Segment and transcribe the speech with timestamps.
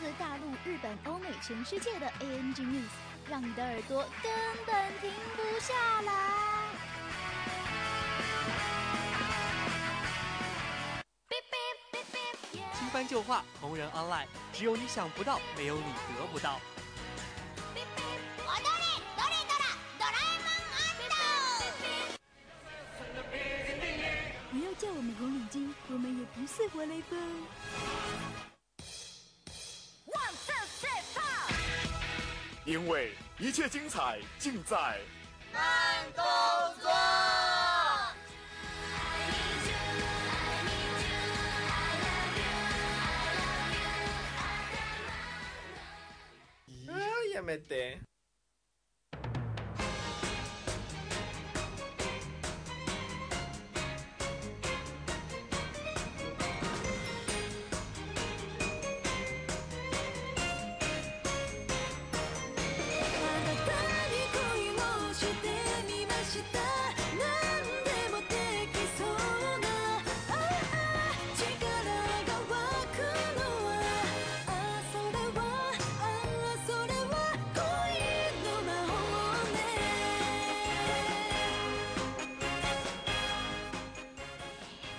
[0.00, 2.88] 自大陆、日本、欧美、全世界的 ANG News，
[3.28, 4.32] 让你的耳朵根
[4.64, 6.12] 本停不下来。
[12.72, 15.84] 新番旧话，同人 online，只有你想不到，没有你
[16.18, 16.60] 得不到。
[17.74, 19.62] 踊れどれドラ
[19.98, 20.82] ドラえもん
[24.50, 27.18] 不要叫我们红领巾，我们也不是活雷锋。
[32.64, 34.98] 因为一切精彩尽在
[35.52, 35.62] 慢
[36.14, 36.24] 动
[36.82, 36.90] 作。
[47.32, 48.00] やめて。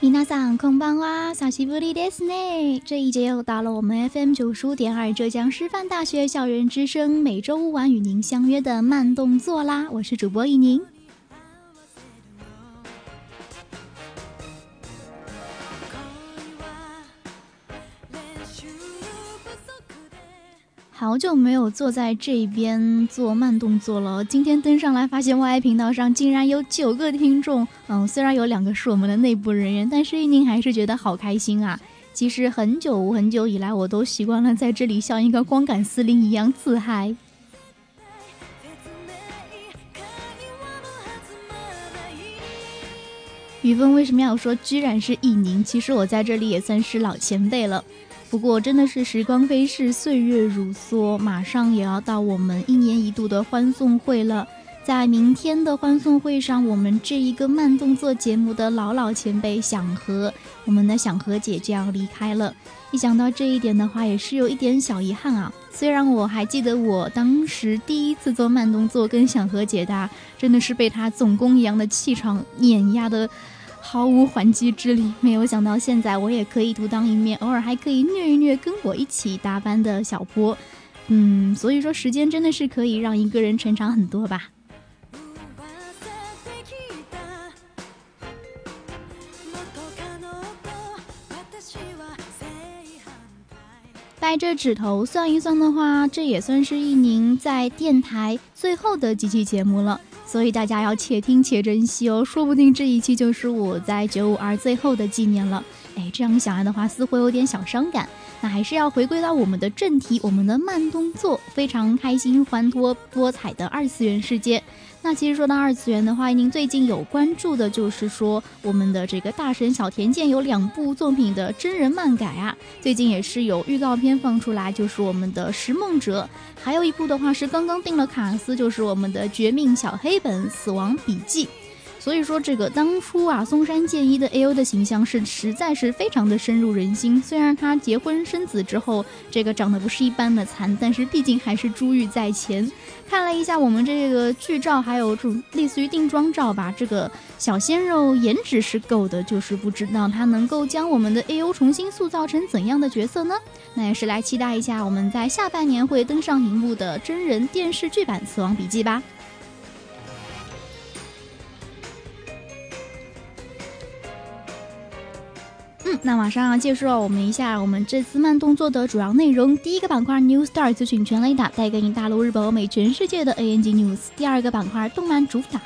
[0.06, 2.81] 皆さんこんばんは，小西布利ですね。
[2.84, 10.81] 这一节又到了我们 FM 九十五点二浙江师范大学校园之声每周五晚与您相约的慢动作啦，我是主播一宁。
[21.17, 27.67] 好久没有坐在这边做慢动作了，今天登上来发现 Y 频道上竟然有九个听众。
[27.87, 31.81] 嗯，虽然有两个是我们的内部人员，但是一宁还是觉得好开心啊。
[32.13, 37.17] 其实很久很久以来，我都习惯了在这里像一个光杆司令一样自嗨。
[43.63, 45.65] 雨峰为什么要说居然是一宁？
[45.65, 47.83] 其实我在这里也算是老前辈了。
[48.29, 54.47] 不过真的是时光飞逝，岁月如梭，马上也要到我们一年一度的欢送会了。
[54.85, 60.33] 在明天的欢送会上，我们这一个慢动作节目的老老前辈想和
[60.65, 62.55] 我们的想和姐就要离开了。
[62.92, 65.53] 一想到这一点的话，也是有一点小遗憾啊。
[65.73, 73.29] 虽然我还记得我当时第一次做慢动作跟想和姐的，真的是被她总攻一样的气场碾压的。
[73.96, 80.55] 毫无还击之力，没有想到现在我也可以独当一面，偶尔还可以虐一虐跟我一起搭班的小波，
[81.07, 84.51] 嗯，所以说时间真的是可以让一个人成长很多吧。
[94.20, 99.98] 掰着指头算一算的话，这也算是一宁在电台最后的几期节目了。
[100.27, 105.64] 所以大家要且听且珍惜哦，说不定这一期就是我在九五二最后的纪念了。
[105.95, 108.07] 哎，这样想来的话，似乎有点小伤感。
[108.42, 114.63] 那还是要回归到我们的正题，我们的慢动作，非常开心、欢脱、多彩的二次元世界。
[115.06, 126.28] 那其实说到二次元的话，您最近有关注的就是说我们的这个大神小田健有两部作品的真人漫改啊，最近也是有预告片放出来，就是我们的《食梦者》，
[126.61, 131.44] 还有一部的话是刚刚定了卡司，就是我们的《绝命小黑本：死亡笔记》。
[132.06, 137.20] 所以说，这个当初啊，松山健一的 A O 的形象是实在是非常的深入人心。
[137.20, 142.70] 虽然他结婚生子之后，这个长得不是一般的惨，但是毕竟还是珠玉在前。
[143.11, 153.35] 看了一下我们这个剧照，还有这种类似于定妆照吧，这个小鲜肉颜值是够的，就是不知道他能够将我们的 A O 重新塑造成怎样的角色呢？
[153.75, 159.02] 那也是来期待一下我们在下半年会登上荧幕的真人电视剧版《死亡笔记》吧。
[165.88, 169.56] 嗯，那马上要介绍我们一下我们这次慢动作的主要内容。
[169.59, 173.99] 第一个板块 New Star 资讯全雷达，带给你大陆、日本、欧美、全世界的 ANG News。
[174.17, 175.61] 第二个板块动漫主打，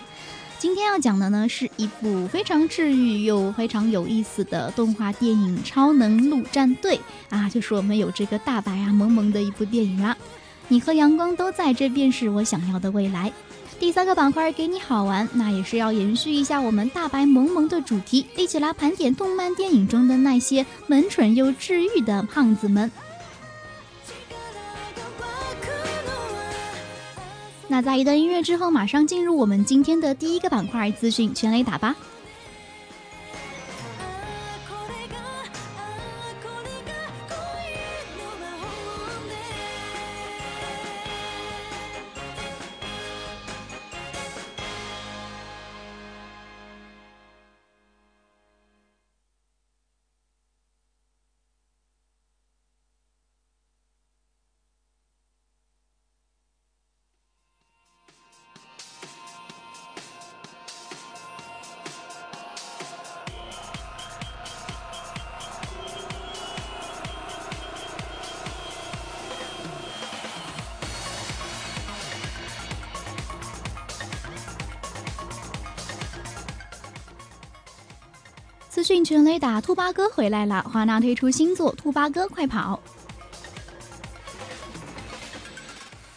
[0.59, 7.01] 今天要讲的呢是一部非常治愈又非常有意思的动画电影《超能陆战队》
[7.35, 10.15] 啊，就是我们有这个大白啊萌萌的一部电影啦。
[10.69, 13.33] 你和阳光都在，这便是我想要的未来。
[13.81, 22.93] 第三个板块给你好玩，那也是要延续一下我们大白萌萌的主题，一起来盘点动漫电影中的那些萌蠢又治愈的胖子们。
[27.67, 31.97] 那在一段音乐之后，马上进入我们今天的第一个板块资讯全雷打吧。
[78.93, 80.65] 讯全雷达，兔八哥回来了！
[80.69, 82.81] 华纳推出新作《兔八哥快跑》。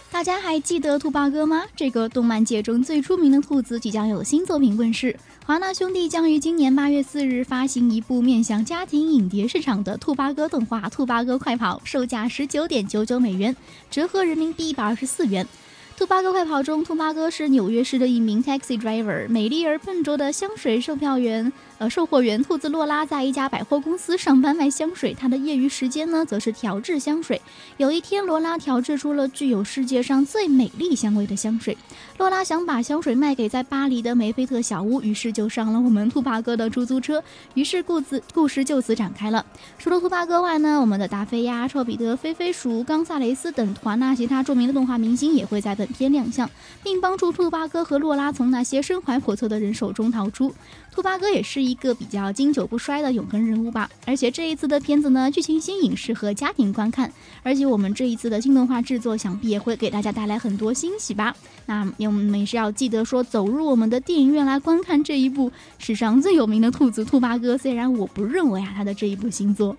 [0.10, 1.66] 大家还记得兔八哥吗？
[1.76, 5.16] 这个动漫界中最出名的兔子即将有新作品问世。
[5.46, 13.56] 华纳兄弟将于今年八月四日发行一部面向家庭影碟市场的兔八哥动画《兔八哥快跑》，售价十九点九九美元，
[13.92, 15.48] 折合人民币一百二十四元。
[15.96, 25.14] 兔八哥快跑中，兔八哥是纽约市的一名 taxi driver，美丽而笨拙的香水售票员，呃，售货员兔子洛拉在一家百货公司上班卖香水。
[25.14, 27.42] 他的业余时间呢，则是调制香水。
[27.78, 31.78] 有一天，罗拉调制出了具有世界上最美丽香味的香水。
[32.18, 37.22] 洛拉想把香水卖给在巴黎的梅菲特小屋，于是就上了我们兔八哥的出租车。
[37.56, 39.46] 于是故子故事就此展开了。
[39.78, 46.50] 除了兔八哥外呢，我们的达菲呀、臭彼得、菲菲鼠、冈萨雷斯等团那其他著名的动画明星也会在本片亮相，
[46.84, 50.54] 并帮助兔八哥和洛拉从那些身怀叵测的人手中逃出。
[50.94, 53.90] 兔八哥也是一个比较经久不衰的永恒人物吧。
[54.06, 57.12] 而且这一次的片子呢，剧情新颖，适合家庭观看。
[57.42, 61.36] 而且我们这一次的新动画制作，想必也会给大家带来很多惊喜吧。
[61.66, 67.58] 那我们也是要记得说，走入我们的电影院来观看这一部史上最有名的兔子兔八哥。
[67.58, 69.76] 虽然我不认为啊，他的这一部新作。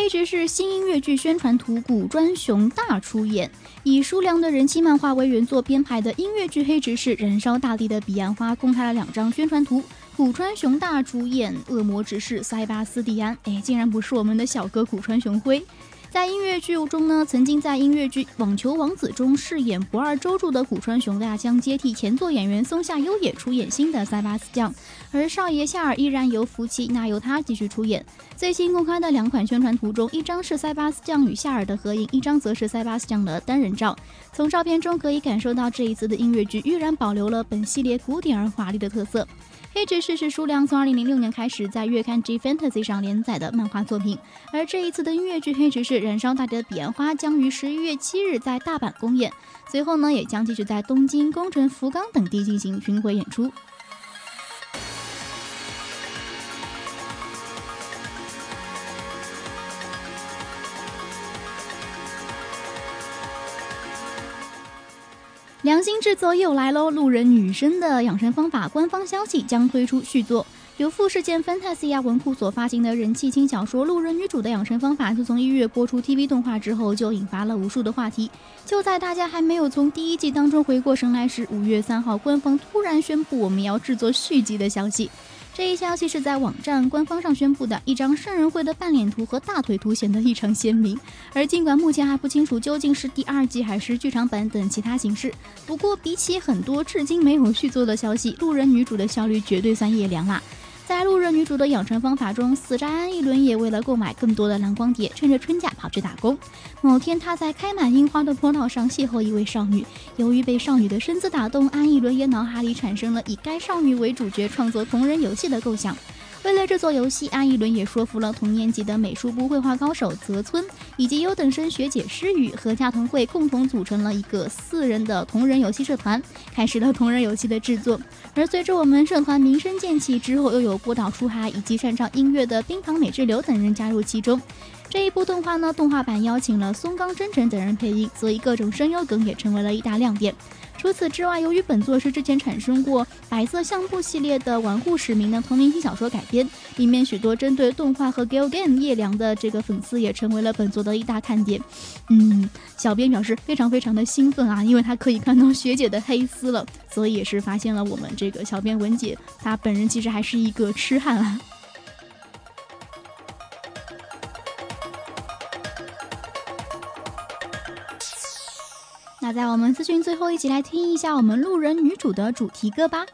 [0.00, 3.50] 黑执事新音乐剧宣传图，古川雄大出演。
[3.82, 9.84] 以舒良的人气漫画为原作编排的音乐剧《黑执事燃烧大地的彼岸花》公开了两张宣传图。
[10.16, 15.62] 古川雄大主演恶魔执事塞巴斯蒂安，哎，竟然不是我们的小哥古川雄辉。
[16.10, 24.74] 在音乐剧中呢，曾经在音乐剧《网球王子》中饰演不二周助的古川雄大将接替前作演员松下优也出演新的塞巴斯将，
[25.12, 28.04] 而少爷夏尔依然由福奇那由他继续出演。
[28.36, 33.96] 最新公开的两款宣传图中，一张是塞巴斯将与夏尔的合影，一张则是塞巴斯将的单人照。
[34.32, 39.26] 从照片中可以感受到，这一次的音乐剧依然保留了本系列古典而华丽的特色。
[39.72, 44.18] 黑执事是书良从2006年开始在月刊 G Fantasy 上连载的漫画作品，
[44.52, 49.32] 而这一次的音乐剧《黑执事燃烧大地的彼岸花》将于十一月七日在大阪公演，
[49.70, 53.50] 随后呢也将继续在东京、宫城、福冈等地进行巡回演出。
[65.62, 66.90] 良心制作又来喽！
[66.90, 70.46] 路人女生的养生方法官方消息将推出续作。
[70.78, 78.30] 由富士见 Fantasia 文库所发行的人气轻小说《路人女主的养生方法》，自从一月播出 TV 动画之后，就引发了无数的话题。
[78.64, 85.10] 就在大家还没有从第一季当中回过神来时，五月三号，官方突然宣布我们要制作续集的消息。
[85.60, 90.98] 这一消息是在网站官方上宣布的，一张圣人会的半脸图和大腿图显得异常鲜明。
[91.34, 95.30] 而尽管目前还不清楚究竟是第二季还是剧场版等其他形式，
[95.66, 100.42] 不过比起很多至今没有续作的消息，路人女主的效率绝对算夜凉了。
[100.90, 106.36] 在路人女主的养成方法中，死宅安一伦也为了购买更多的蓝光碟，趁着春假跑去打工。
[106.80, 115.96] 某天，他在开满樱花的坡道上邂逅一位少女，由于被少女的身姿打动，安一伦也脑海里产生了以该少女为主角创作同人游戏的构想。
[116.42, 120.64] 为了制作游戏，安一伦也说服了同年级的美术部绘画高手泽村
[120.96, 126.20] 以及优等生学姐诗雨和加藤惠共同组成了一个四人的同人游戏社团，
[126.54, 128.00] 开始了同人游戏的制作。
[128.34, 134.40] 而随着我们社团名声渐起之后，又有波岛出海以及擅长音乐的冰糖美智流等人加入其中。
[134.88, 140.34] 这一部动画呢，动画版邀请了松冈真诚等人配音，所以各种声优梗也成为了一大亮点。
[140.80, 151.60] 除此之外，由于本作是之前产生过《白色相簿》系列的《玩户使命》的同名新小说改编，里面许多针对动画和 Gal Game 叶良的这个粉丝也成为了本作的一大看点。
[152.08, 161.38] 嗯，小编表示非常非常的兴奋啊，因为他可以看到学姐的黑丝了，所以也是发现了我们这个小编文姐，她本人其实还是一个痴汉啊。
[169.32, 173.06] 在我们资讯最后，一起来听一下我们路人女主的主题歌吧。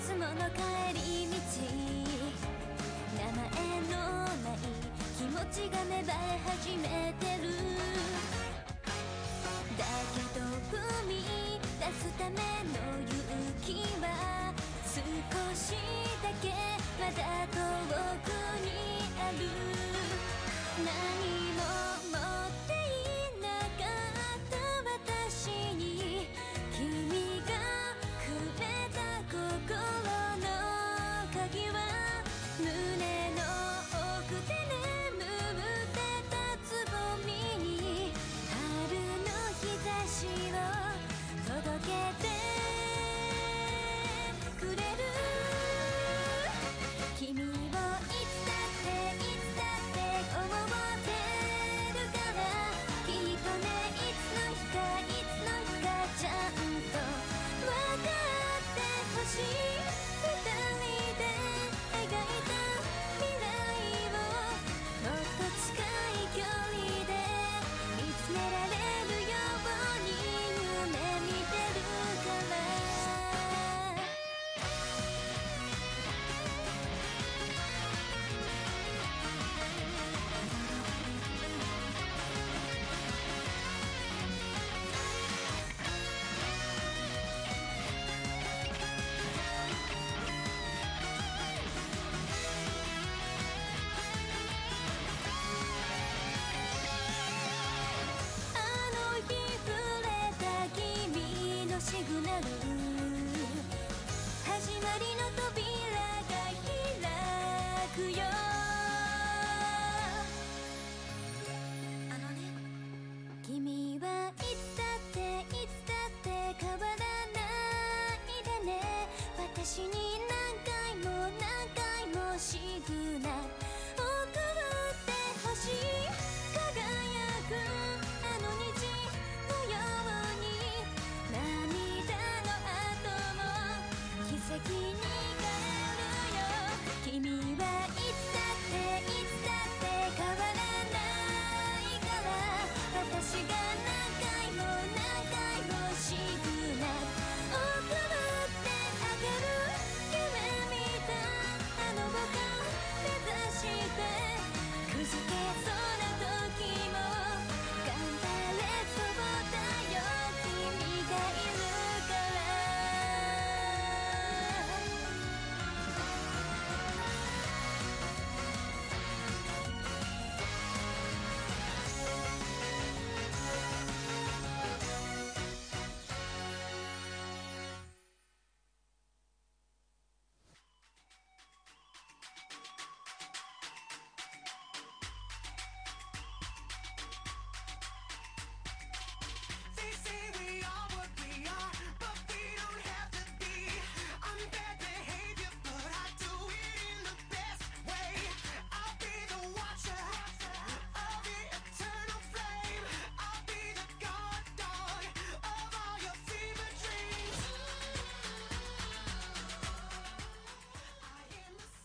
[0.00, 0.62] つもの帰
[0.94, 1.34] り道。
[3.16, 3.46] 名前
[3.90, 4.58] のない
[5.16, 6.14] 気持ちが芽生え
[6.46, 7.77] 始めてる。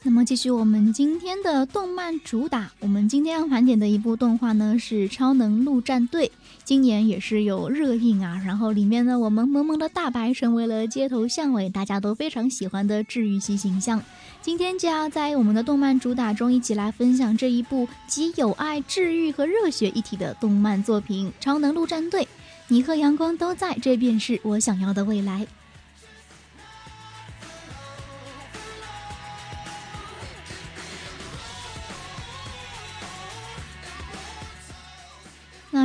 [0.05, 6.27] 那么继续我们今天的动漫主打，我们今天要盘点的一部动画呢是《超能陆战队》，
[6.65, 8.41] 今年也是有热映啊。
[8.45, 14.03] 然后里面呢，我们萌萌的大白成为了街头巷尾大家都非常喜欢的治愈系形象。
[14.41, 22.24] 今天就要在我们的动漫主打中一起来分享这一部集有爱、治愈和热血一体的动漫作品《超能陆战队》。
[22.67, 25.48] 你和阳光都在，这便是我想要的未来。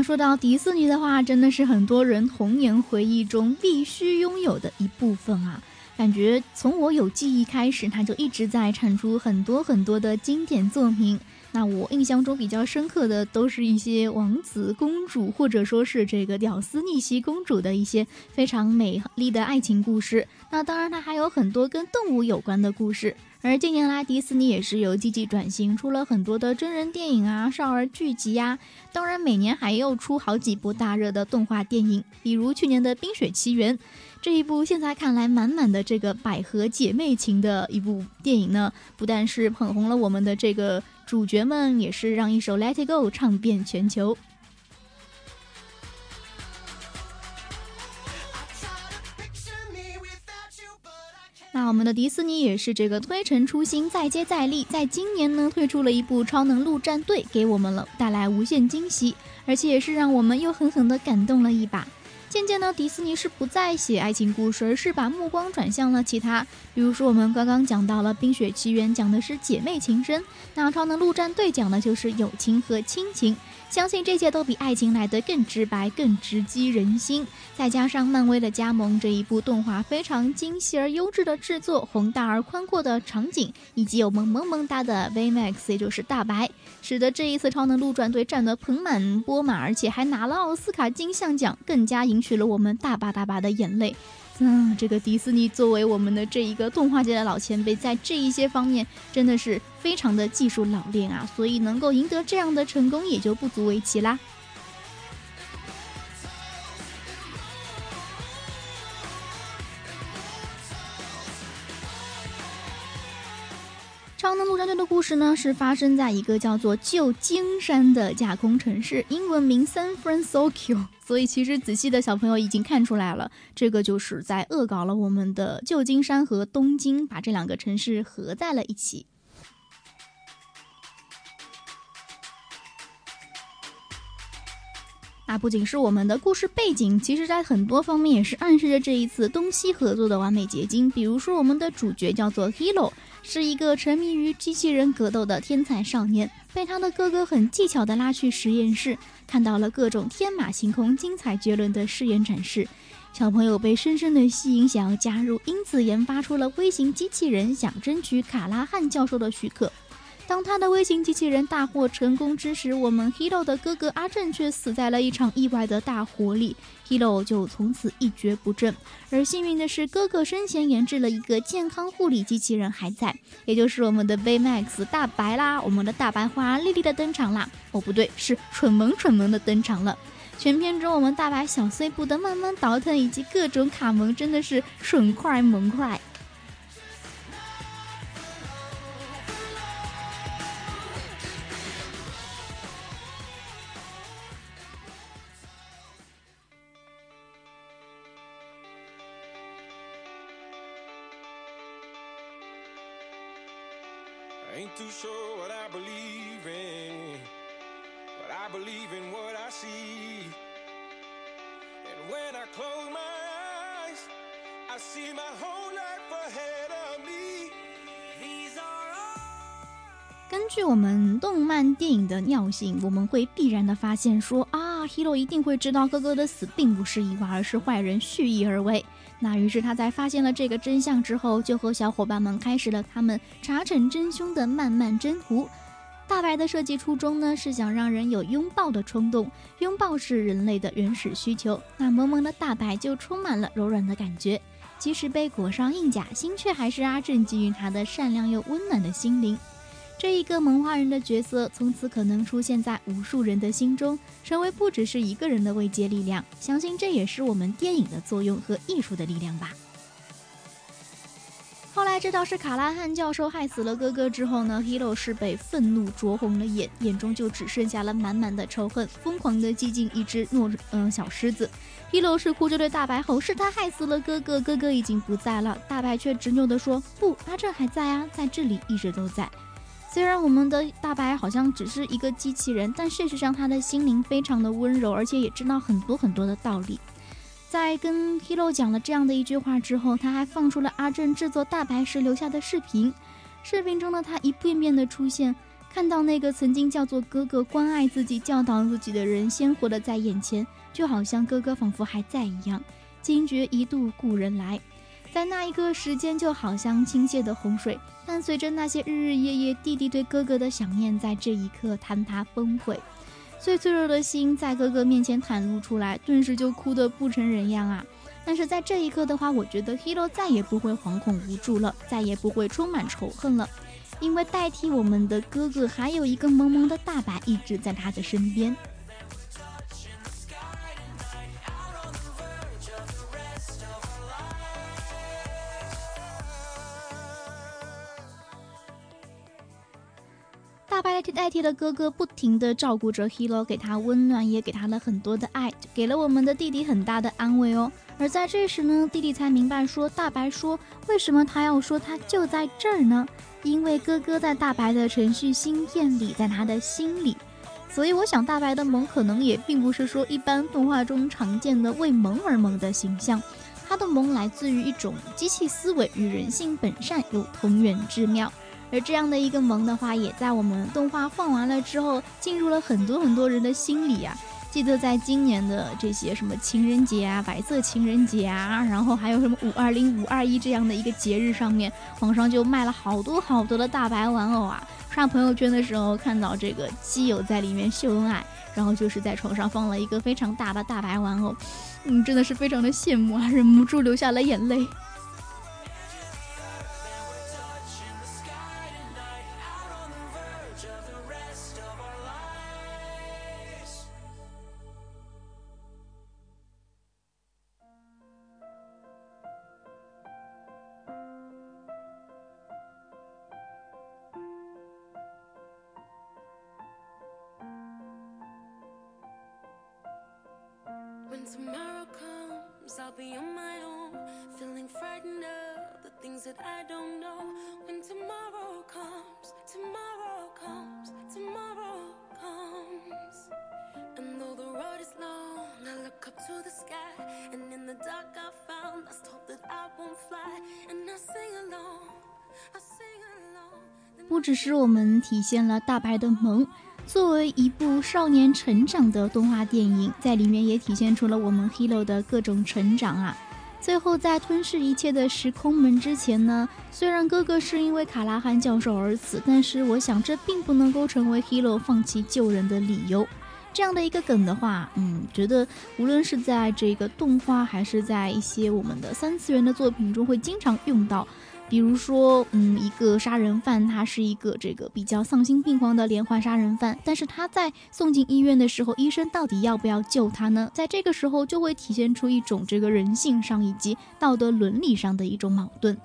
[0.09, 5.63] 说到迪士尼的话，真的是很多人童年回忆中必须拥有的一部分啊！
[5.99, 11.21] 感觉从我有记忆开始，它就一直在产出很多很多的经典作品。
[11.53, 20.27] 那我印象中比较深刻的，都是一些王子公主，或者说是这个屌丝逆袭公主的一些非常美丽的爱情故事。
[20.51, 23.15] 那当然，它还有很多跟动物有关的故事。
[23.41, 28.59] 而近年来，迪士尼也是有积极转型，出了很多的真人电影啊、少儿剧集呀。
[28.93, 33.79] 当然，每年还又出好几部大热的动画电影，比如去年的《冰雪奇缘》
[34.21, 44.19] 这一部，现在看来满满的这个百合姐妹情的一部电影呢，不但是捧红了我们的这个主角们，也是让一首《Let It Go》唱遍全球。
[51.51, 59.15] 那我们的迪士尼也是这个推陈出新，再接再厉，在今年呢推出了一部《超能陆战队》，给我们了带来无限惊喜，
[59.47, 61.87] 而且也是让我们又狠狠的感动了一把。
[62.29, 70.23] 渐渐呢，迪士尼是不再写爱情故事，而是把目光转向了其他，比如说我们刚刚讲到了《冰雪奇缘》，讲的是姐妹情深，
[70.55, 73.35] 那《超能陆战队》讲的就是友情和亲情。
[73.71, 77.27] 相信这些都比爱情来得更直白、更直击人心。
[77.57, 86.49] 再加上漫威的加盟，这一部动画非常精细而优质的制作，宏大而宽阔的场景，以及有萌萌萌哒的 VMAX，也就是大白，
[86.83, 93.95] 使得这一次超能陆战队战得盆满钵满，而且还拿了奥斯卡金像奖，更加赢取了我们大把大把的眼泪。
[94.41, 104.17] 嗯，这个迪士尼作为我们的这一个动画界的老前辈，在这一些方面真的是非常的技术老练啊，所以能够赢得这样的成功也就不足为奇啦。
[114.19, 120.87] 超能陆战队的故事呢，是发生在一个叫做旧金山的架空城市，英文名 San Francisco。
[121.07, 129.07] 所以其实仔细的小朋友已经看出来了，这个就是在恶搞了我们的旧金山和东京，把这两个城市合在了一起。
[135.29, 140.91] 那不仅是我们的故事背景，其实在很多方面也是暗示着这一次东西合作的完美结晶。
[140.91, 142.91] 比如说，我们的主角叫做 Hilo。
[143.31, 152.67] 是一个沉迷于机器人格斗的天才少年，被他的哥哥很技巧的拉去实验室，看到了各种天马行空、精彩绝伦的试验展示。
[153.13, 159.71] 小朋友被深深的吸引，想要加入，因此研发出了微型机器人，想争取卡拉汉教授的许可。
[160.27, 166.57] 当他的微型机器人大获成功之时，我们 Hero 的哥哥阿正却死在了一场意外的大火里
[166.89, 168.75] t i l o 就从此一蹶不振。
[169.11, 177.47] 而幸运的是，哥哥生前研制了一个健康护理机器人还在，也就是我们的 Baymax 大白啦，我们的大白花丽丽的登场啦。
[177.73, 179.97] 哦，不对，是蠢萌蠢萌的登场了。
[180.39, 186.01] 全片中，我们大白小碎步的慢慢倒腾，以及各种卡萌，真的是蠢快萌快。
[204.91, 207.21] Show what I believe in.
[208.21, 210.27] But I believe in what I see.
[211.89, 213.13] And when I close my
[213.89, 214.01] eyes,
[214.69, 217.51] I see my whole life ahead of me.
[220.31, 228.85] 根据我们动漫电影的尿性，我们会必然的发现说啊，，Hero 一定会知道哥哥的死并不是意外，而是坏人蓄意而为。
[229.21, 235.49] 那于是他在发现了这个真相之后，就和小伙伴们开始了他们查惩真凶的漫漫征途。
[236.07, 241.61] 大白的设计初衷呢，是想让人有拥抱的冲动，拥抱是人类的原始需求。
[241.77, 244.41] 那萌萌的大白就充满了柔软的感觉，
[244.79, 249.39] 即使被裹上硬甲，心却还是阿正给予他的善良又温暖的心灵。
[249.99, 256.25] 这一个萌化人的角色，从此可能出现在无数人的心中，成为不只是一个人的慰藉力量。
[256.39, 259.51] 相信这也是我们电影的作用和艺术的力量吧。
[261.75, 271.51] 后来知道是卡拉汉教授害死了哥哥之后呢，Hero 是被愤怒灼红了眼，眼中就只剩下了满满的仇恨，疯狂的激进一只懦嗯小狮子。
[271.93, 279.29] Hero 是哭着对大白吼：“是他害死了哥哥，哥哥已经不在了。”大白却执拗地说：“不，阿正还在啊，在这里一直都在。”
[279.91, 286.79] 虽然我们的大白好像只是一个机器人，但事实上他的心灵非常的温柔，而且也知道很多很多的道理。
[287.49, 292.93] 在跟 Hero 讲了这样的一句话之后，他还放出了阿正制作大白时留下的视频。
[293.43, 295.35] 视频中的他一遍遍的出现，
[295.73, 302.63] 看到那个曾经叫做哥哥、关爱自己、教导自己的人鲜活的在眼前，就好像哥哥仿佛还在一样。
[303.01, 304.61] 惊觉一度故人来，
[305.13, 312.79] 在那一刻，时间就好像倾泻的洪水，伴随着那些日日夜夜弟弟对哥哥的想念，在这一刻坍塌崩毁。
[313.41, 317.85] 最脆弱的心在哥哥面前袒露出来，顿时就哭得不成人样啊！
[318.25, 323.49] 但是在这一刻的话，我觉得 Hero 再也不会惶恐无助了，再也不会充满仇恨了，
[324.01, 328.55] 因为代替我们的哥哥，还有一个萌萌的大白一直在他的身边。
[341.13, 347.71] 代替了哥哥，不停的照顾着 Hero，给他温暖，也给他了很多的爱，给了我们的弟弟很大的安慰哦。
[347.99, 353.07] 而在这时呢，弟弟才明白说，大白说，为什么他要说他就在这儿呢？
[353.43, 357.17] 因为哥哥在大白的程序芯片里，在他的心里。
[357.71, 363.23] 所以我想，大白的萌可能也并不是说一般动画中常见的为萌而萌的形象，
[363.69, 368.33] 他的萌来自于一种机器思维与人性本善有同源之妙。
[368.71, 374.17] 而这样的一个萌的话，也在我们动画放完了之后，进入了很多很多人的心里啊。
[374.51, 384.67] 记得在今年的这些什么情人节啊、白色情人节啊，然后还有什么五二零、五二一这样的一个节日上面，网上就卖了好多好多的大白玩偶啊。
[384.91, 391.37] 刷朋友圈的时候看到这个基友在里面秀恩爱，然后就是在床上放了一个非常大的大白玩偶，
[391.85, 394.67] 嗯，真的是非常的羡慕啊，忍不住流下了眼泪。
[444.09, 446.47] 不只是我们体现了大白的萌，
[446.89, 453.15] 作为一部少年成长的动画电影，在里面也体现出了我们 Hero 的各种成长啊。
[453.61, 463.07] 最后在吞噬一切的时空门之前呢，虽然哥哥是因为卡拉汉教授而死，但是我想这并不能够成为 Hero 放弃救人的理由。
[463.53, 465.47] 这样的一个梗的话，嗯，觉得
[465.77, 471.07] 无论是在这个动画，还是在一些我们的三次元的作品中，会经常用到。
[471.49, 480.51] 比如说，嗯，一个杀人犯，他是一个这个比较丧心病狂的连环杀人犯，但是他在送进医院的时候，医生到底要不要救他呢？
[480.53, 485.77] 在这个时候，就会体现出一种这个人性上以及道德伦理上的一种矛盾。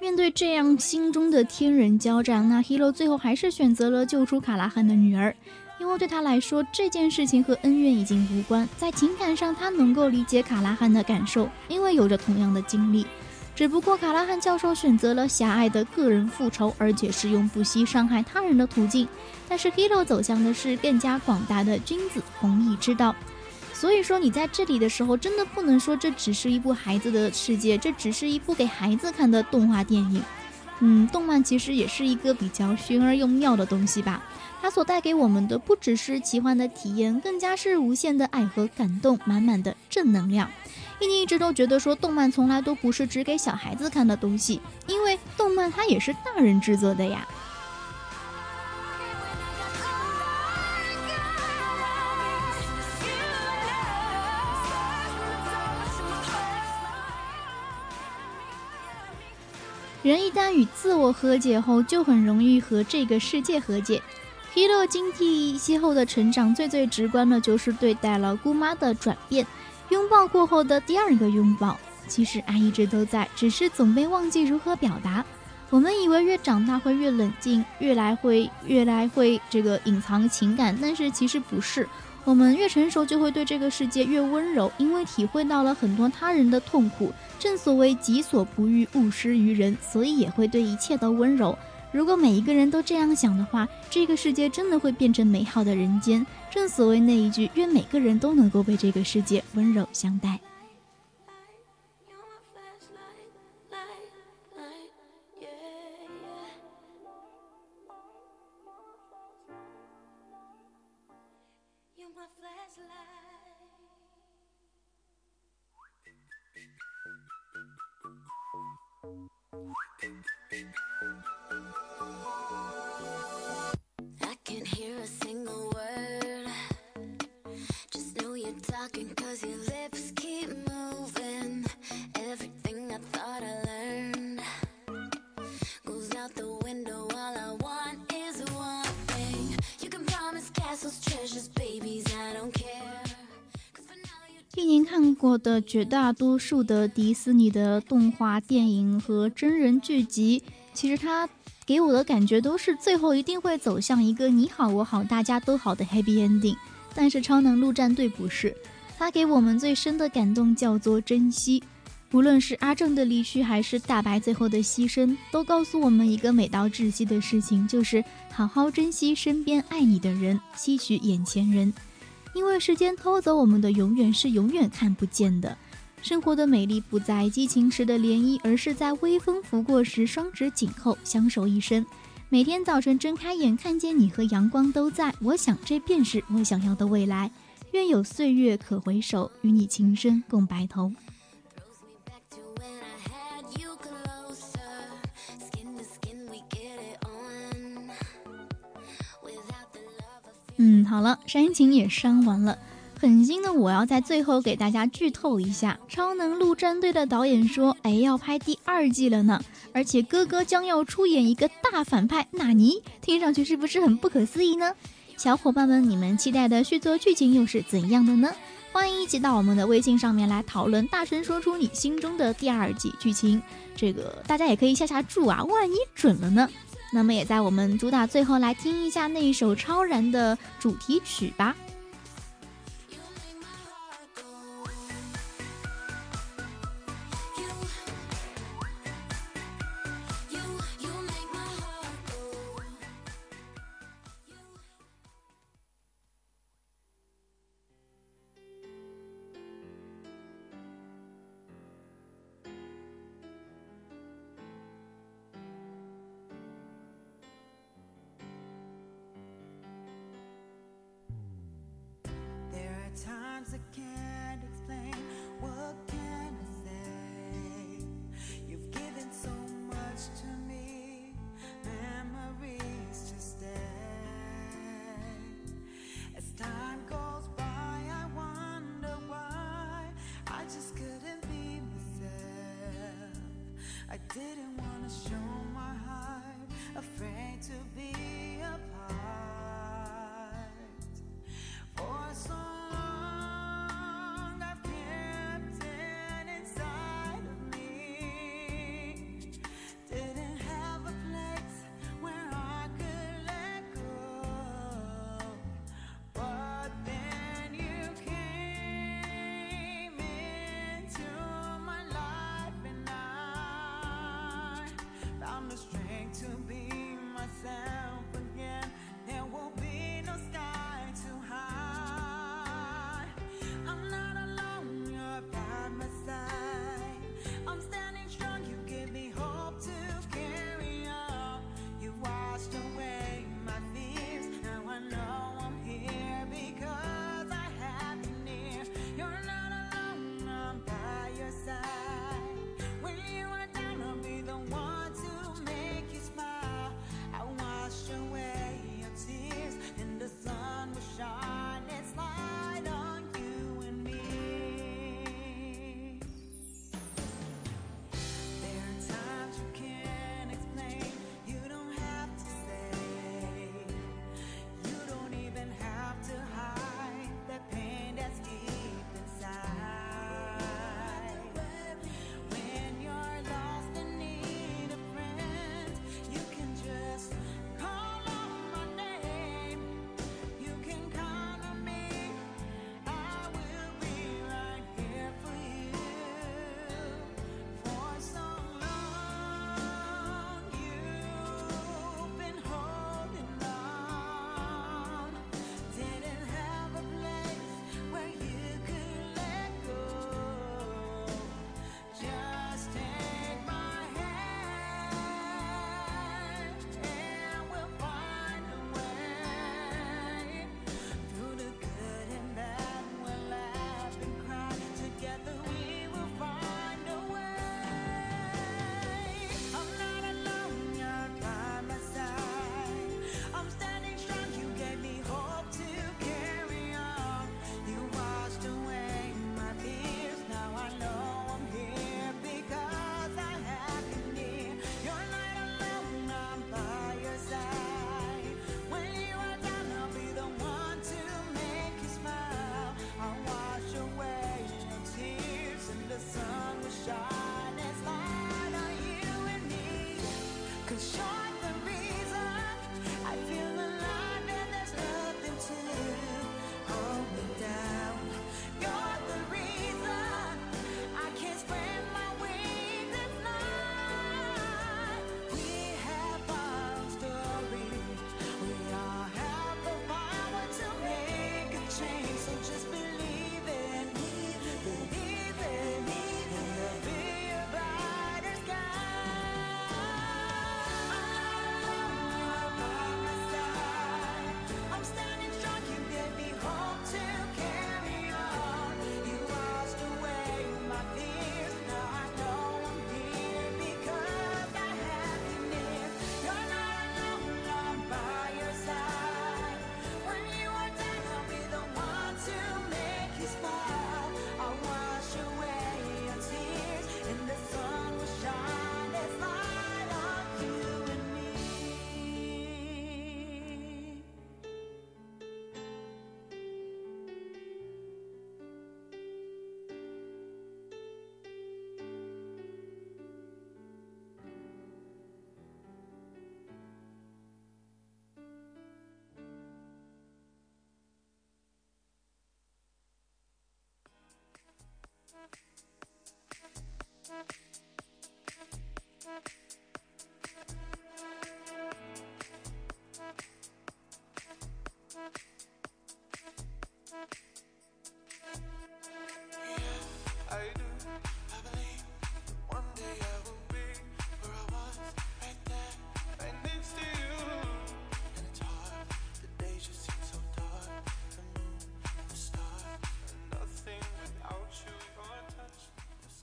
[0.00, 5.36] 面对这样心中的天人交战，那 Hero 最后还是选择了救出卡拉汉的女儿。
[5.78, 13.06] 因为对他来说，这件事情和恩怨已经无关，在情感上他能够理解卡拉汉的感受，因为有着同样的经历。
[13.54, 19.08] 只不过卡拉汉教授选择了狭隘的个人复仇，而且是用不惜伤害他人的途径。
[19.48, 23.14] 但是 Hero 走向的是更加广大的君子弘毅之道。
[23.72, 30.22] 所以说，你在这里的时候，真的不能说这只是一部孩子的世界，这只是一部给孩子看的动画电影。
[30.80, 34.22] 嗯，动漫其实也是一个比较玄而又妙的东西吧。
[34.60, 40.50] 它所带给我们的不只是奇幻的体验，更加是无限的爱和感动，满满的正能量。
[40.98, 47.26] 一宁一直都觉得说，动漫从来都不是只给小孩子看的东西，因为动漫它也是大人制作的呀。
[60.06, 64.00] 人一旦与自我和解后，就很容易和这个世界和解。
[64.54, 69.44] Hero 经历邂逅的成长，最最直观的就是对待了姑妈的转变。
[69.88, 75.24] 拥抱过后的第二个拥抱，其实爱一直都在，只是总被忘记如何表达。
[75.70, 81.88] 我们以为越长大会越冷静，越来会越来会这个隐藏情感，但是其实不是。
[82.26, 87.12] 我们越成熟，就会对这个世界越温柔，因为体会到了很多他人的痛苦。
[87.38, 91.56] 正所谓己所不欲，勿施于人，所以也会对一切都温柔。
[91.92, 96.26] 如果每一个人都这样想的话，这个世界真的会变成美好的人间。
[96.50, 100.40] 正所谓那一句，愿每个人都能够被这个世界温柔相待。
[128.66, 131.64] Talking cause your lips keep moving,
[132.14, 134.40] everything I thought I learned
[135.84, 140.50] goes out the window all I want is one thing you can promise.
[140.50, 143.04] Castle's treacherous babies I don't care.
[143.74, 144.42] For now, you...
[144.48, 150.42] 近年看过的绝大多数的迪士尼的动画电影和真人剧集，
[150.74, 151.28] 其实它
[151.64, 156.56] 给我的感觉都是最后一定会走向一个你好、我好、大家都好的 happy ending。
[156.96, 158.56] 但是超能陆战队不是，
[158.98, 161.62] 它给我们最深的感动叫做珍惜。
[162.12, 171.70] 无论是阿正的离去，还是大白最后的牺牲，都告诉我们一个美到窒息的事情，就是好好珍惜身边爱你的人，吸取眼前人。
[172.32, 175.56] 因为时间偷走我们的，永远是永远看不见的。
[176.00, 181.84] 生活的美丽不在激情时的涟漪，而是在微风拂过时，双指紧扣，相守一生。
[182.28, 187.30] 每天早晨睁开眼，看见你和阳光都在，我想这便是我想要的未来。
[187.70, 190.92] 愿有岁月可回首，与你情深共白头。
[200.56, 202.58] 嗯，好了，煽情也煽完了。
[202.98, 209.38] 狠心的我要在最后给大家剧透一下，《超能陆战队》的导演说，哎，要拍第二季了呢，
[209.74, 214.72] 而且哥哥将要出演一个大反派纳尼，听上去是不是很不可思议呢？
[215.18, 218.32] 小伙伴们，你们期待的续作剧情又是怎样的呢？
[218.72, 223.42] 欢迎一起到我们的微信上面来讨论，大声说出你心中的第二季剧情。
[223.74, 226.48] 这个大家也可以下下注啊，万一准了呢？
[226.94, 231.54] 那么也在我们主打最后来听一下那一首超燃的主题曲吧。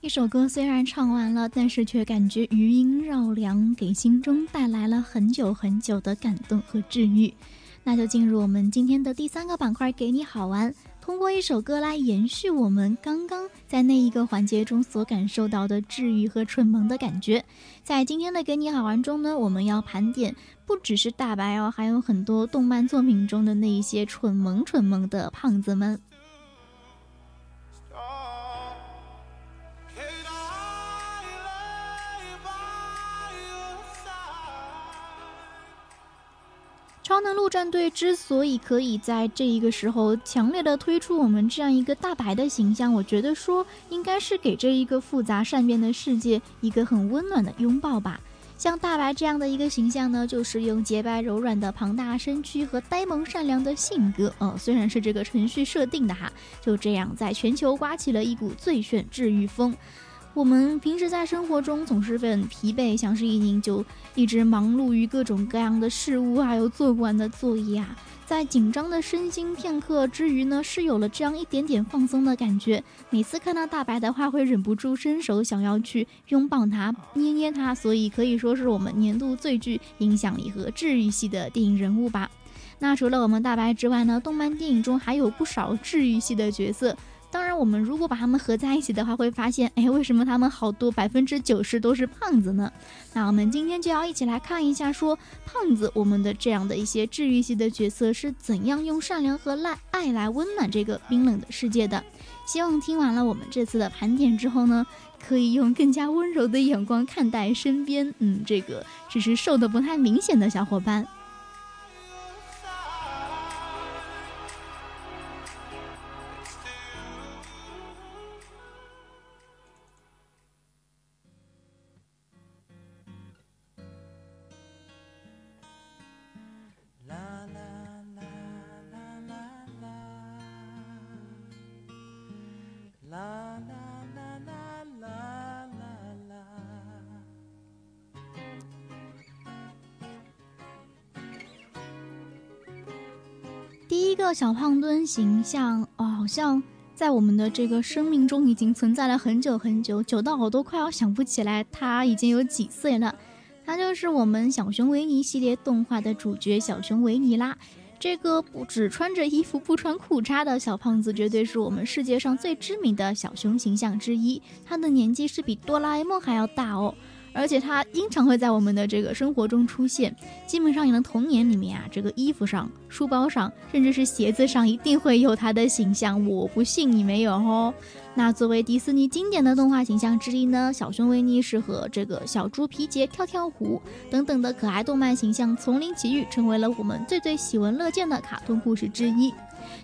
[0.04, 7.32] 一首歌虽然唱完了，但是却感觉余音绕梁，给心中带来了很久很久的感动和治愈。
[7.82, 10.74] 那就进入我们今天的第三个板块，给你好玩。
[11.00, 17.42] 通过一首歌来延续我们刚刚在那一个环节中所感受到的治愈和蠢萌的感觉。
[17.82, 25.98] 在今天的给你好玩中呢，我们要盘点不只是大白哦，还有很多动漫作品中的那一些蠢萌蠢萌的胖子们。
[37.90, 48.20] 之所以可以在这一个时候强烈的推出我们这样一个大白的形象，我觉得说应该是给这一个复杂善变的世界一个很温暖的拥抱吧。
[48.56, 56.32] 像大白这样的一个形象呢，就是用洁白柔软的庞大身躯和呆萌善良的性格，呃，虽然是这个程序设定的哈，
[56.62, 59.76] 就这样在全球刮起了一股最炫治愈风。
[60.34, 63.84] 我们平时在生活中总是很疲惫，像是一宁就
[64.16, 67.96] 一直忙碌于各种各样的事物，还有做不完的作业啊。
[68.26, 72.82] 在紧张的身心片刻之余呢，是有了这样一点点放松的感觉。
[73.10, 82.28] 每次看到大白的话，会忍不住伸手想要去拥抱他、捏捏他，所以可以说是我们年度最具影响力和治愈系的电影人物吧。
[82.80, 86.96] 那除了我们大白之外呢，动漫电影中还有不少治愈系的角色。
[87.34, 92.72] 当然，我们如果把它们合在一起的话，会发现，哎，为什么他们好多百分之九十都是胖子呢？
[93.12, 102.04] 那我们今天就要一起来看一下，说胖子，我们的这样的一些治愈系的角色是怎样用善良和爱爱来温暖这个冰冷的世界的。
[102.46, 104.86] 希望听完了我们这次的盘点之后呢，
[105.26, 111.04] 可以用更加温柔的眼光看待身边，嗯，这个只是瘦的不太明显的小伙伴。
[144.24, 146.62] 个小胖墩形象哦，好像
[146.94, 153.14] 在我们的这个生命中已经存在了很久很久，久到我都快要想不起来他已经有几岁了。
[153.66, 157.58] 他就是我们小熊维尼系列动画的主角小熊维尼啦。
[158.00, 164.40] 这个不只穿着衣服不穿裤衩的小胖子，绝对是我们世界上最知名的小熊形象之一。
[164.64, 166.94] 他的年纪是比哆啦 A 梦还要大哦。
[167.34, 170.14] 而且它经常会在我们的这个生活中出现，
[170.46, 176.26] 基本上你的童年里面啊，这个衣服上、书包上，甚至是鞋子上，一定会有它的形象。
[176.26, 177.74] 我不信你没有哦。
[178.14, 189.34] 那作为迪士尼经典的动画形象之一呢，小熊维尼是和这个小猪皮杰跳跳虎等等的可爱动漫形象丛林奇遇，成为了我们最最喜闻乐见的卡通故事之一。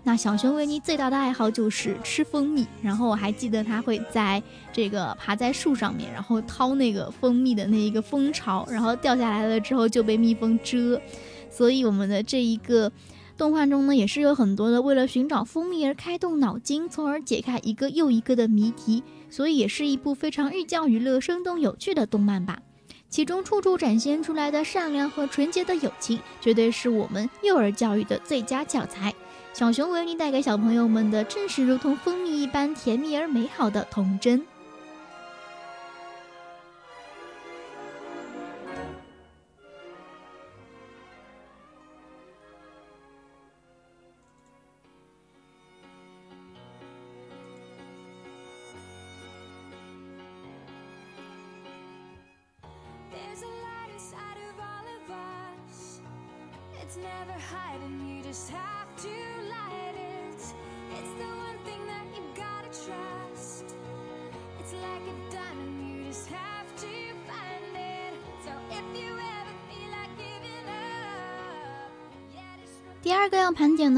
[0.03, 11.01] 那小熊维尼最大的爱好就是吃蜂蜜，然后我还记得他会在这个爬在树上面，然后掏那个蜂蜜的那一个蜂巢，然后掉下来了之后就被蜜蜂蛰。
[11.51, 12.91] 所以我们的这一个
[13.37, 22.61] 动画中呢，也是有很多的为了寻找蜂蜜而开动脑筋，从而解开一个又一个的谜题，所以也是一部非常寓教于乐、生动有趣的动漫吧。
[23.09, 29.12] 其中处处展现出来的善良和纯洁的友情，绝对是我们幼儿教育的最佳教材。
[29.53, 34.46] 小熊维尼带给小朋友们的，正是如同蜂蜜一般甜蜜而美好的童真。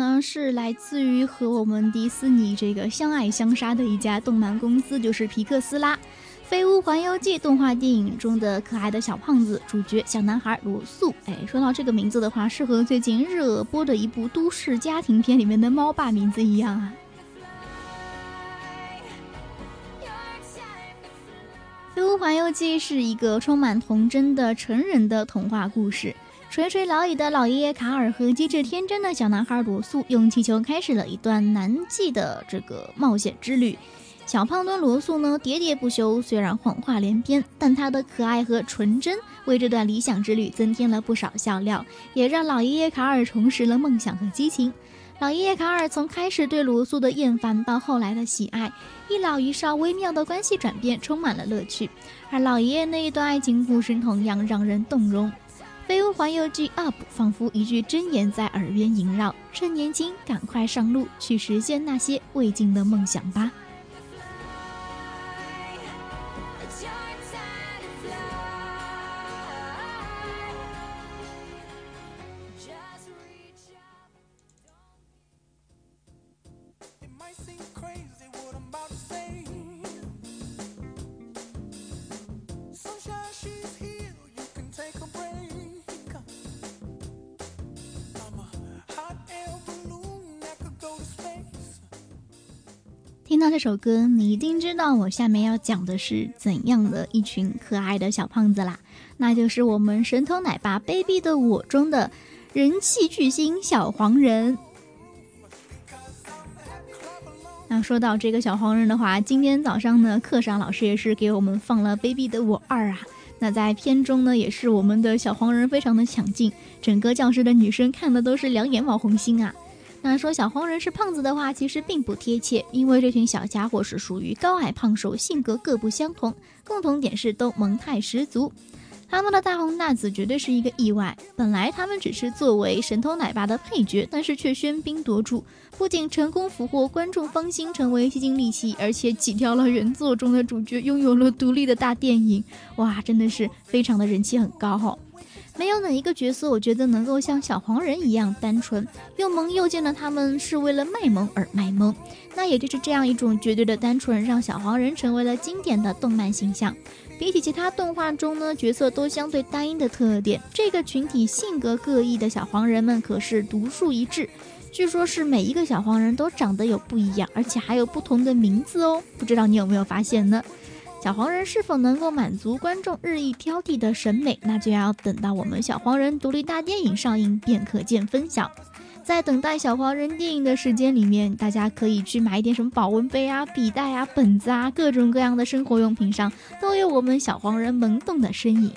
[0.02, 5.96] 呢，是来自于和我们迪士尼这个相爱相杀的一家动漫公司，就是皮克斯啦。
[6.42, 11.14] 飞屋环游记》动画电影中的可爱的小胖子主角小男孩罗素。
[11.26, 16.92] 哎，说到这个名字的话，是和最近热播的一部都市家庭片里面的猫爸名字一样啊。
[21.94, 26.16] 《飞屋环游记》是一个充满童真的成人的童话故事。
[26.52, 33.78] 垂垂老矣的老爷爷卡尔和机智天真的小男孩罗素，用气球开始了一段难记的这个冒险之旅。
[34.26, 41.82] 小胖墩罗素呢，喋喋不休，虽然谎话连篇，但他的可爱和纯真为这段理想之旅增添了不少笑料，
[42.12, 44.70] 也让老爷爷卡尔重拾了梦想和激情。
[45.20, 48.70] 老爷爷卡尔从开始对罗素的厌烦到后来的喜爱，
[49.08, 51.88] 一老一少微妙的关系转变充满了乐趣，
[52.30, 55.30] 而老爷爷那一段爱情故事同样让人动容。
[55.92, 63.52] 《飞屋环游记 UP》仿佛一句箴言在耳边萦绕：趁年轻，赶快上路，去实现那些未尽的梦想吧。
[93.42, 98.78] 到这首歌，你一定知道我下面要讲的是怎样的一群可爱的小胖子啦，
[99.16, 102.08] 那就是我们神偷奶爸 Baby 的我中的
[102.52, 104.56] 人气巨星小黄人。
[107.66, 113.00] 那说到这个小黄人的话，今天早上呢，课上老师也是给我们放了卑鄙的我二啊。
[113.40, 119.52] 那在片中呢，也是我们的小黄人非常的抢镜，整个教室的女生看的都是两眼冒红星啊。
[120.04, 126.34] 那说小黄人是胖子的话，其实并不贴切，因为这群小家伙是属于高矮胖瘦，性格各不相同，
[126.64, 128.52] 共同点是都萌态十足。
[129.08, 131.16] 他们的大红大紫绝对是一个意外。
[131.36, 135.44] 本来他们只是作为神偷奶爸的配角，但是却喧宾夺主，
[135.76, 142.42] 不仅成功俘获观众芳心，成为吸金利器，而且挤掉了原作中的主角，拥有了独立的大电影。
[142.76, 144.98] 哇，真的是非常的人气很高哈。
[145.62, 148.84] 没有哪一个角色，我觉得能够像小黄人一样单纯，
[149.16, 151.94] 又萌又贱的他们是为了卖萌而卖萌。
[152.34, 156.74] 那也就是这样一种绝对的单纯，让小黄人成为了经典的动漫形象。
[157.16, 164.28] 比起其他动画中呢角色都相对单一的特点，这个群体性格各异的小黄人们可是独树一帜。
[164.72, 169.00] 据说是每一个小黄人都长得有不一样，而且还有不同的名字哦。
[169.16, 170.42] 不知道你有没有发现呢？
[171.02, 178.48] 小黄人是否能够满足观众日益挑剔的审美，那就要等到我们小黄人独立大电影上映便可见分晓。
[179.02, 186.30] 在等待小黄人电影的时间里面，大家可以去买一点什么保温杯啊、笔袋啊、本子啊，各种各样的生活用品上
[186.60, 188.70] 都有我们小黄人萌动的身影。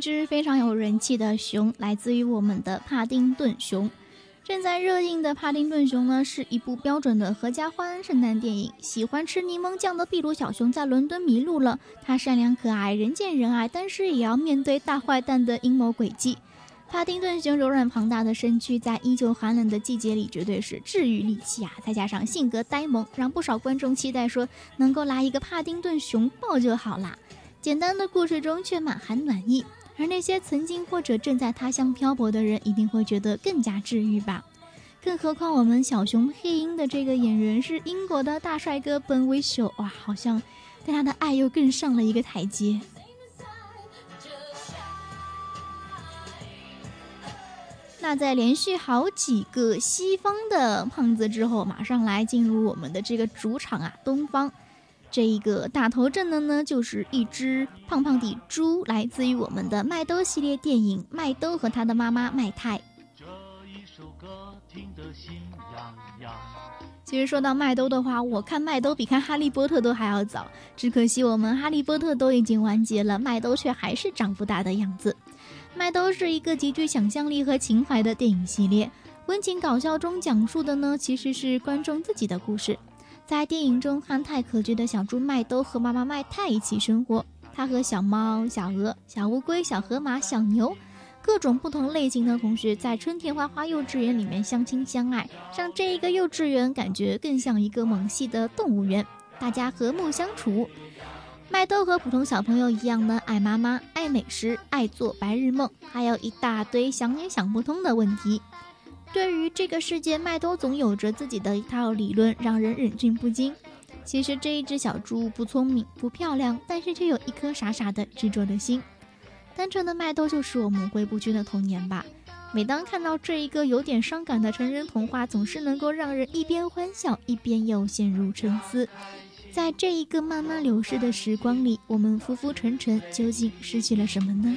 [0.00, 3.90] 一只非常有人气的熊，来自于我们的帕丁顿熊。
[4.42, 8.72] 正在热映的《帕丁顿熊》呢，是一部标准的合家欢圣诞电影。
[8.80, 16.38] 喜欢吃柠檬酱的秘鲁小熊在伦敦迷路了，它善良可爱，人见人爱，但是也要面对大坏蛋的阴谋诡计。
[16.88, 21.72] 帕丁顿熊柔软庞大的身躯，在依旧寒冷的季节里，绝对是治愈利器啊！
[21.84, 24.48] 再加上性格呆萌，让不少观众期待说
[24.78, 27.18] 能够来一个帕丁顿熊抱就好啦。
[27.60, 29.62] 简单的故事中却满含暖意，
[30.00, 34.42] 而那些曾经或者正在他乡漂泊的人一定会觉得更加治愈吧。
[35.04, 40.42] 更何况我们小熊配音的这个演员是英国的大帅哥本维修，哇，好像
[40.86, 42.80] 对他的爱又更上了一个台阶。
[48.00, 54.50] 那在连续好几个西方的胖子之后，马上来进入我们的这个主场啊，东方。
[55.10, 62.78] 这一个大头阵的呢，就是一只胖胖的猪，来自于我们的麦兜系列电影《麦兜和他的妈妈麦太》。
[63.16, 63.24] 这
[63.66, 65.32] 一首歌听得心
[65.76, 66.32] 痒痒
[67.04, 70.46] 其实说到麦兜的话，我看麦兜比看哈利波特都还要早，
[70.76, 75.16] 只可惜我们哈利波特都已经完结了，麦兜却还是长不大的样子。
[75.74, 78.88] 麦兜是一个极具想象力和情怀的电影系列，
[79.26, 82.78] 温情搞笑中讲述的呢，其实是观众自己的故事。
[83.30, 87.24] 在电影中，憨态可掬的小猪麦兜和妈妈麦太一起生活，
[87.54, 90.76] 他和小猫、小鹅、小乌龟、小河马、小牛，
[91.22, 99.06] 各种不同类型的同学在春天花花幼稚园里面相亲相爱，让这一个幼稚园感觉更像一个萌系的动物园，
[99.38, 100.68] 大家和睦相处。
[101.48, 108.42] 麦兜和普通小朋友一样呢，爱妈妈，爱美食，爱做白日梦，还有一大堆想也想不通的问题。
[109.12, 113.52] 对于这个世界，麦兜总有着自己的一套理论，让人忍俊不禁。
[114.04, 118.82] 其实这一只小猪不聪明、不漂亮，但是却有一颗傻傻的执着的心。
[119.56, 122.04] 单纯的麦兜就是我们回不去的童年吧。
[122.52, 128.88] 每当看到这一个有点伤感的成人童话，总是能够让人一边欢笑，一边又陷入沉思。
[129.52, 134.56] 在这一个慢慢流逝的时光里，我们浮浮沉沉，究竟失去了什么呢？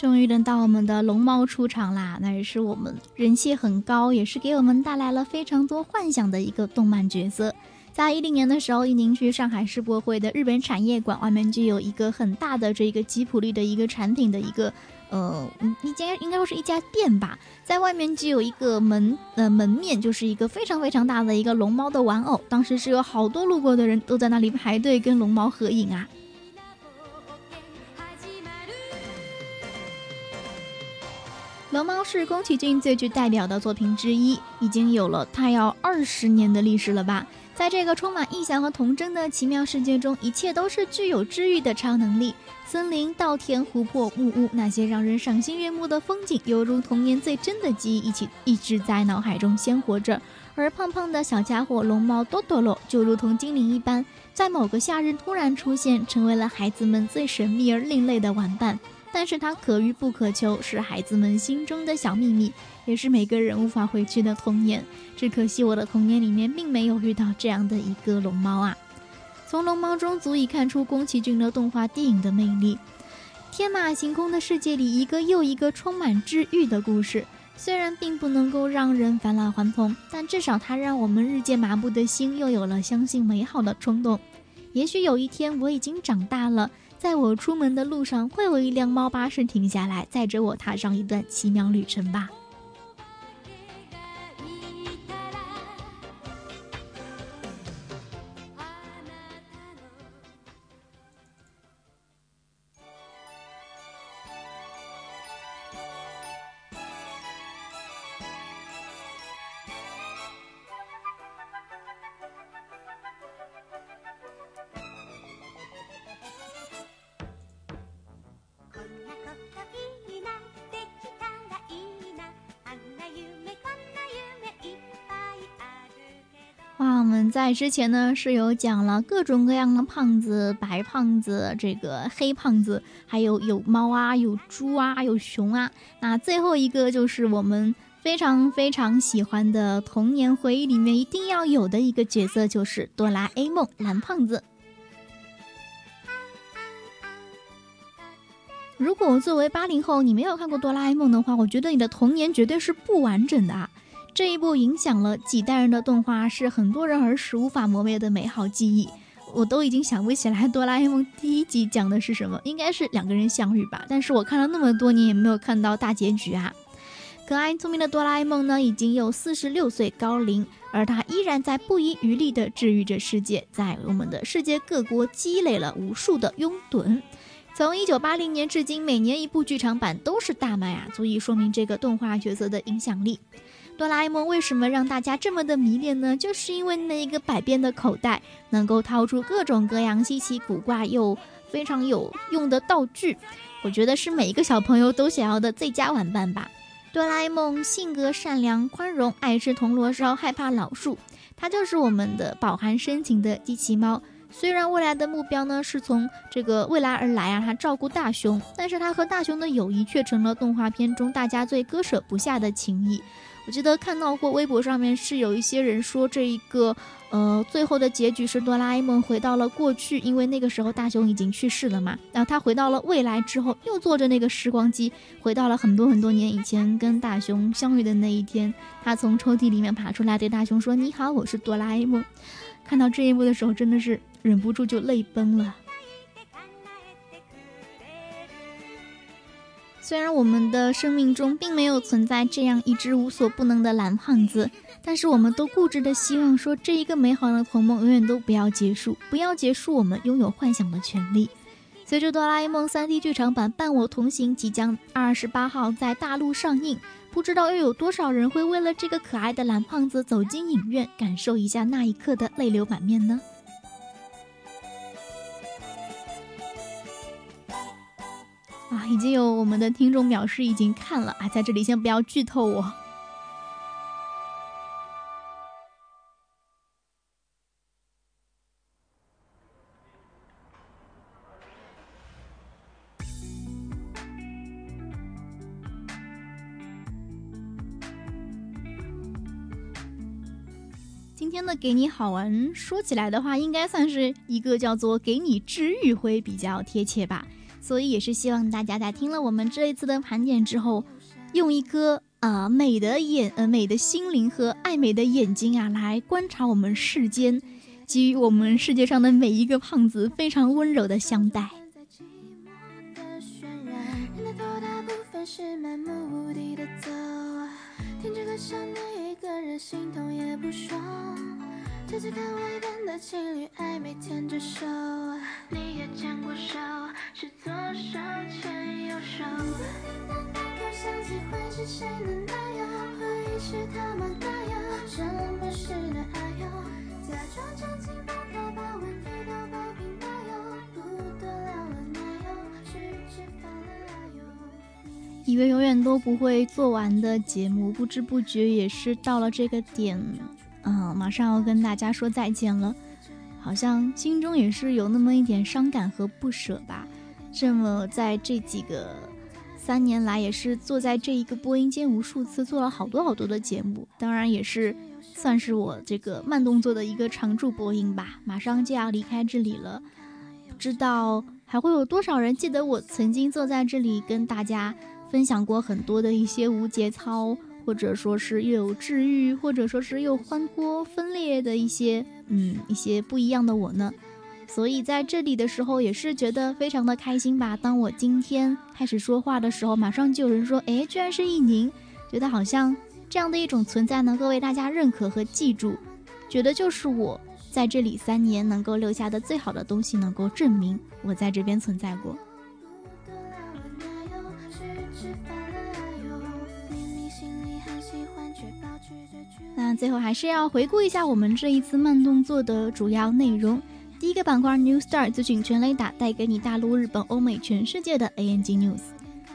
[0.00, 2.16] 终于轮到我们的龙猫出场啦！
[2.22, 7.54] 那也是我们人气很高，也是给我们带来了非常多幻想的一个动漫角色。
[7.92, 14.72] 在一零年的时候，一宁去上海世博会的日本产业馆外面就有一个很大的这个吉普力的一个产品的一个
[15.10, 15.46] 呃
[15.82, 26.08] 一间应该说是一家店吧，在外面就有一个门呃门面就是一个非常非常大的一个龙猫的玩偶，当时是有好多路过的人都在那里排队跟龙猫合影啊。
[31.70, 37.24] 龙猫是宫崎骏最具代表的作品之一，已经有了它要二十年的历史了吧？
[37.54, 42.34] 在这个充满异想和童真的奇妙世界中，一切都是具有治愈的超能力。
[42.66, 50.20] 森林、稻田、湖泊、木屋，那些让人赏心悦目的风景，犹如童年最真的记忆，一起一直在脑海中鲜活着。
[50.56, 54.04] 而胖胖的小家伙龙猫多多罗，就如同精灵一般，
[54.34, 58.76] 在某个夏日突然出现，成为了孩子们最神秘而另类的玩伴。
[59.12, 62.52] 但是它可遇不可求，是孩子们心中的小秘密，
[62.84, 64.84] 也是每个人无法回去的童年。
[65.16, 68.76] 只可惜我的童年里面并没有遇到这样的一个龙猫啊！
[69.48, 72.78] 从龙猫中足以看出宫崎骏的动画电影的魅力。
[73.50, 84.20] 天马行空的世界里，一个又一个充满治愈的故事，虽然并不能够让人返老还童，但至少它让我们日渐麻木的心又有了相信美好的冲动。
[84.72, 86.70] 也许有一天我已经长大了。
[87.00, 92.28] 在我出门的路上，会有一辆猫巴士停下来，载着我踏上一段奇妙旅程吧。
[127.10, 135.72] 我们在之前呢，是有讲了各种各样的胖子，白胖子，这个黑胖子，还有有猫啊，有猪啊，有熊啊。
[135.98, 144.44] 那最后一个就是我们非常非常喜欢的童年回忆里面一定要有的一个角色，就是哆啦 A 梦蓝胖子。
[148.76, 153.68] 如果作为八零后你没有看过哆啦 A 梦的话，我觉得你的童年绝对是不完整的啊。
[154.12, 158.88] 这一部影响了几代人的动画，是很多人儿时无法磨灭的美好记忆。
[159.32, 163.86] 我都已经想不起来哆啦 A 梦第一集讲的是什么，应该是两个人相遇吧。
[163.88, 166.52] 但是我看了那么多年，也没有看到大结局啊。
[167.28, 177.00] 可爱聪明的哆啦 A 梦呢，已经有四十六岁高龄，而他依然在不遗余力地治愈着世界，在我们的世界各国积累了无数的拥趸。
[177.54, 183.20] 从一九八零年至今，每年一部剧场版都是大卖啊，足以说明这个动画角色的影响力。
[183.80, 186.14] 哆啦 A 梦为什么让大家这么的迷恋呢？
[186.14, 188.20] 就是因为那一个百变的口袋，
[188.50, 191.16] 能够掏出各种各样稀奇古怪又
[191.50, 193.16] 非常有用的道具。
[193.62, 196.50] 我觉得是每一个小朋友都想要的最佳玩伴吧。
[196.92, 200.98] 哆啦 A 梦性格善良、宽容，爱吃铜锣烧，害怕老树。
[201.34, 204.02] 它就是我们的饱含深情的机器猫。
[204.30, 213.02] 虽然未来的目标呢是从这个未来而来啊，它照顾大雄，但是它和大雄的友谊却成了动画片中大家最割舍不下的情谊。
[213.50, 216.76] 我记得看到过微博上面是有一些人说这一个，
[217.10, 221.98] 呃，最后的结局是哆啦 A 梦回到了过去，因为那个时候大雄已经去世了嘛。
[222.12, 228.54] 然后他回到了未来之后，又坐着那个时光机回到了很多很多年以前跟大雄相遇的那一天。
[228.84, 232.04] 他从抽屉里面爬出来，对大雄说：“你好，我是哆啦 A 梦。”
[232.64, 235.56] 看到这一幕的时候，真的是忍不住就泪崩了。
[239.90, 244.48] 虽然我们的生命中并没有存在这样一只无所不能的蓝胖子，
[244.84, 251.28] 但是我们都固执的希望说，这一个美好的童梦永远都不要结束，不要结束我们拥有幻想的权利。
[251.84, 256.78] 随着《哆啦 A 梦》3D 剧场版《伴我同行》即将二十八号在大陆上映，
[257.10, 263.20] 不知道又有多少人会为了这个可爱的蓝胖子走进影院，感受一下那一刻的泪流满面呢？
[268.70, 272.72] 啊，已经有我们的听众表示已经看了啊，在这里先不要剧透我。
[291.16, 297.26] 今天的给你好玩，说起来的话，应该算是一个叫做给你治愈会比较贴切吧。
[297.60, 300.84] 所以也是希望大家在听了我们这一次的盘点之后，
[301.34, 307.40] 用一颗啊美的眼呃美的心灵和爱美的眼睛啊来观察我们世间，
[307.86, 311.48] 给予我们世界上的每一个胖子非常温柔的相待。
[318.02, 320.74] 天之歌，想你一个人，心痛也不说
[321.98, 324.64] 次看外边的情侣暧昧牵着手，
[325.48, 326.56] 你也牵过手，
[327.12, 327.98] 是左手
[328.40, 329.24] 牵右手。
[329.82, 332.62] 叮当当又响起，会是谁的男友？
[332.96, 334.06] 会是他吗？
[334.20, 334.54] 男友？
[334.86, 336.46] 什么是的爱哟？
[337.08, 340.32] 假装真情把他把问题都摆平，哪有
[340.72, 340.78] 不
[341.20, 341.74] 得了了？
[341.92, 342.30] 哪有
[342.64, 342.72] 去
[343.10, 343.66] 吃饭了？
[343.88, 344.22] 哪有？
[345.24, 350.00] 以为永远都不会做完的节目，不知不觉也是到了这个点。
[350.62, 352.74] 嗯，马上要跟大家说再见了，
[353.40, 356.86] 好像心中也是有那么一点伤感和不舍吧。
[357.32, 358.96] 这么在这几个
[359.56, 364.74] 三年来，也是坐在这一个播音间无数次，做了好多好多的节目，当然也是
[365.14, 368.18] 算是我这个慢动作的一个常驻播音吧。
[368.24, 369.80] 马上就要离开这里了，
[370.48, 374.74] 不知道还会有多少人记得我曾经坐在这里跟大家
[375.10, 377.36] 分享过很多的一些无节操。
[377.64, 383.92] 或者说是又有治愈，或者说是又欢脱分裂的一些，嗯，一些不一样的我呢。
[384.46, 387.56] 所以在这里的时候也是觉得非常的开心吧。
[387.56, 391.70] 当我今天开始说话的时候，马上就有人说：“哎，居然是易宁！”
[392.10, 392.76] 觉得好像
[393.08, 395.76] 这样的一种存在能够为大家认可和记住，
[396.28, 397.20] 觉得就是我
[397.52, 402.18] 在这里三年能够留下的最好的东西，能够证明我在这边存在过。
[409.76, 413.60] 最后还是要回顾一下我们这一次慢动作的主要内容。
[413.98, 418.80] 第一个板块 New Star 资讯全雷达，带给你大陆、日本、欧美、全世界的 ANG News。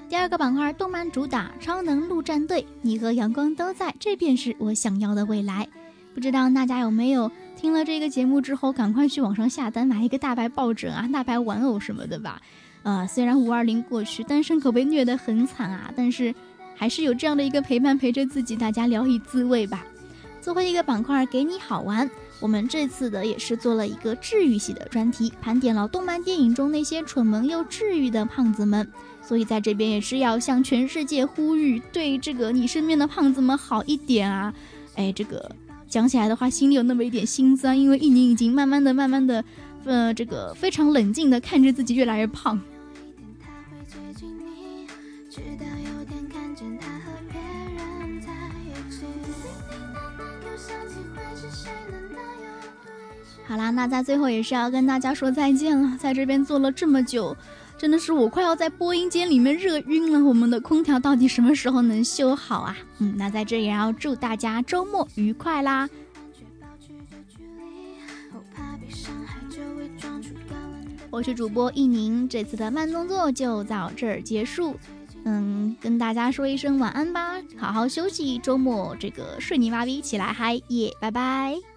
[0.10, 5.68] 第二个板块动漫主打超能陆战队，你和阳光都在，这便是我想要的未来。
[6.14, 12.42] 不知道大家有没有听了这个节目之后，赶快去网上下单买一个大白抱枕啊、大白玩偶什么的吧。
[12.84, 16.34] 呃，虽然五二零过去，单身可被虐得很惨啊，但是
[16.76, 19.86] 还是有这样的一个陪伴陪着自己，大家聊以自慰吧。
[20.46, 22.08] 最后一个板块给你好玩，
[22.40, 28.88] 我们这次的也是做了一个治愈系的专题，盘点了动漫电影中那些蠢萌又治愈的胖子们。
[29.24, 34.54] 所以在这边也是要向全世界呼吁，对这个你身边的胖子们好一点啊！
[34.94, 35.50] 哎，这个
[35.90, 39.44] 讲起来的话，心里有那么一点心酸，因为一宁已经慢慢的、慢慢的，
[39.84, 42.62] 呃，这个非常冷静的看着自己越来越胖。
[53.48, 55.98] 好啦，那在最后也是要跟大家说再见了。
[55.98, 57.36] 在这边坐了这么久，
[57.78, 60.20] 真的是我快要在播音间里面热晕了。
[60.24, 62.76] 我们的空调到底什么时候能修好啊？
[62.98, 65.88] 嗯，那在这也要祝大家周末愉快啦！
[71.12, 74.76] 我是主播一宁，这次的慢动作就到这儿结束。
[75.24, 81.75] 嗯，跟大家说一声晚安吧，好好休息，周末这个睡你妈逼起来嗨耶，拜拜。